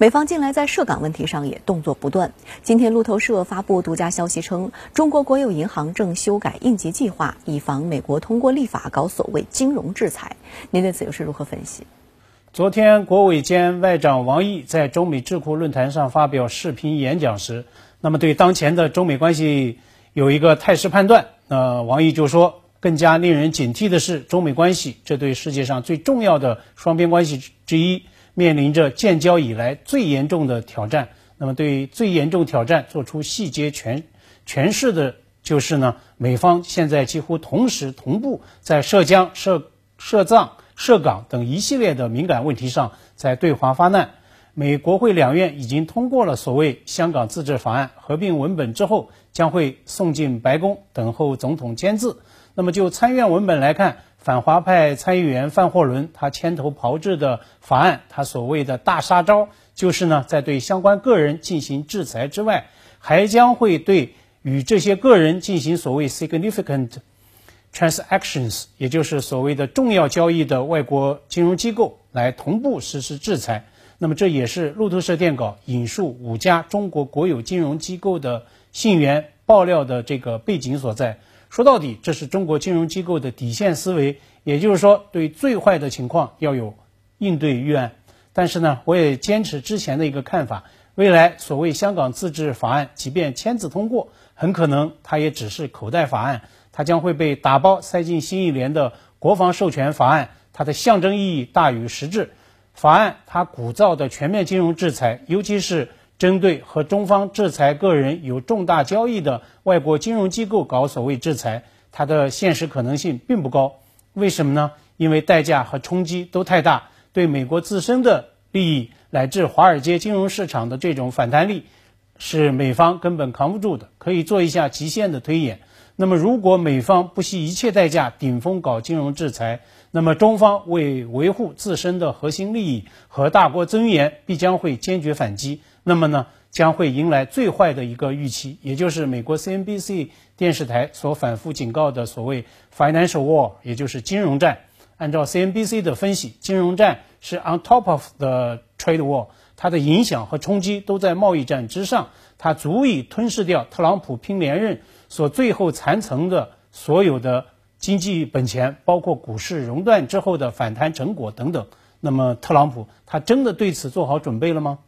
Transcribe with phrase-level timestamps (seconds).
[0.00, 2.32] 美方近来在涉港问题上也动作不断。
[2.62, 10.36] 今天，路透社发布独家消息称，中国国有银行正修改应急计划，以防美国通过立法搞所谓金融制裁。
[10.70, 11.82] 您对此又是如何分析？
[12.54, 17.66] 昨天，国委兼外长王毅在中美智库论坛上发表视频演讲时，
[18.00, 19.80] 那么对当前的中美关系
[20.14, 21.26] 有一个态势判断。
[21.48, 28.04] 呃，王毅就说，更加令人警惕的是，中美关系这对世界上最重要的双边关系之一。
[28.40, 34.04] 面临着建交以来最严重的挑战，那么对最严重挑战做出细节诠
[34.46, 39.64] 诠释的，就是呢，美方现在几乎同时同步在涉疆、涉
[39.98, 44.12] 涉藏、涉港等一系列的敏感问题上在对华发难。
[44.54, 52.22] 美国会两院已经通过了所谓香港自治法案，合并文本之后将会送进白宫等候总统签字。
[52.54, 53.98] 那么就参院文本来看。
[54.20, 62.66] 反华派参议员范霍伦他牵头炮制的法案，他所谓的大杀招就是呢，在对相关个人进行制裁之外，
[62.98, 66.90] 还将会对与这些个人进行所谓 significant
[67.74, 73.64] transactions，也就是所谓的重要交易的外国金融机构来同步实施制裁。
[73.96, 81.20] 那么这也是路透社电稿引述五家中国国有金融机构的信源爆料的这个背景所在。
[81.50, 86.74] 说到底，这是中国金融机构的底线思维，也就是说，对最坏的情况要有
[87.18, 87.90] 应对预案。
[88.32, 90.62] 但是呢，我也坚持之前的一个看法：
[90.94, 102.30] 未来所谓香港自治法案，即便签字通过，很可能它也只是口袋法案，它将会被打包塞进新一轮的国防授权法案，它的象征意义大于实质。
[102.74, 105.88] 法案它鼓噪的全面金融制裁，尤其是。
[106.20, 113.76] 针对和中方制裁个人有重大交易的外国金融机构搞所谓制裁，它的现实可能性并不高。
[114.12, 114.72] 为什么呢？
[114.98, 121.64] 因为代价和冲击都太大，对美国自身的利益乃至华尔街金融市场的这种反弹力，
[122.18, 123.88] 是美方根本扛不住的。
[123.96, 125.60] 可以做一下极限的推演。
[126.00, 129.60] 那么，如果美方不惜一切代价顶风搞金融制裁，
[129.90, 135.60] 那么中方为维护自身的核心利益和大国尊严，必将会坚决反击。
[135.82, 140.08] 那么呢，将会迎来最坏的一个预期，也就是美国 CNBC
[140.38, 144.60] 电视台所反复警告的所谓 financial war，也就是金融战。
[144.96, 152.08] 按照 CNBC 的分析，金融战是 on top of the trade war，它的影响和冲击都在贸易战之上，
[152.38, 154.80] 它足以吞噬掉特朗普拼连任
[155.10, 157.44] 所最后残存的所有的
[157.78, 161.66] 经济本钱，包括股市熔断之后的反弹成果等等。
[162.00, 164.78] 那么，特朗普他真的对此做好准备了吗？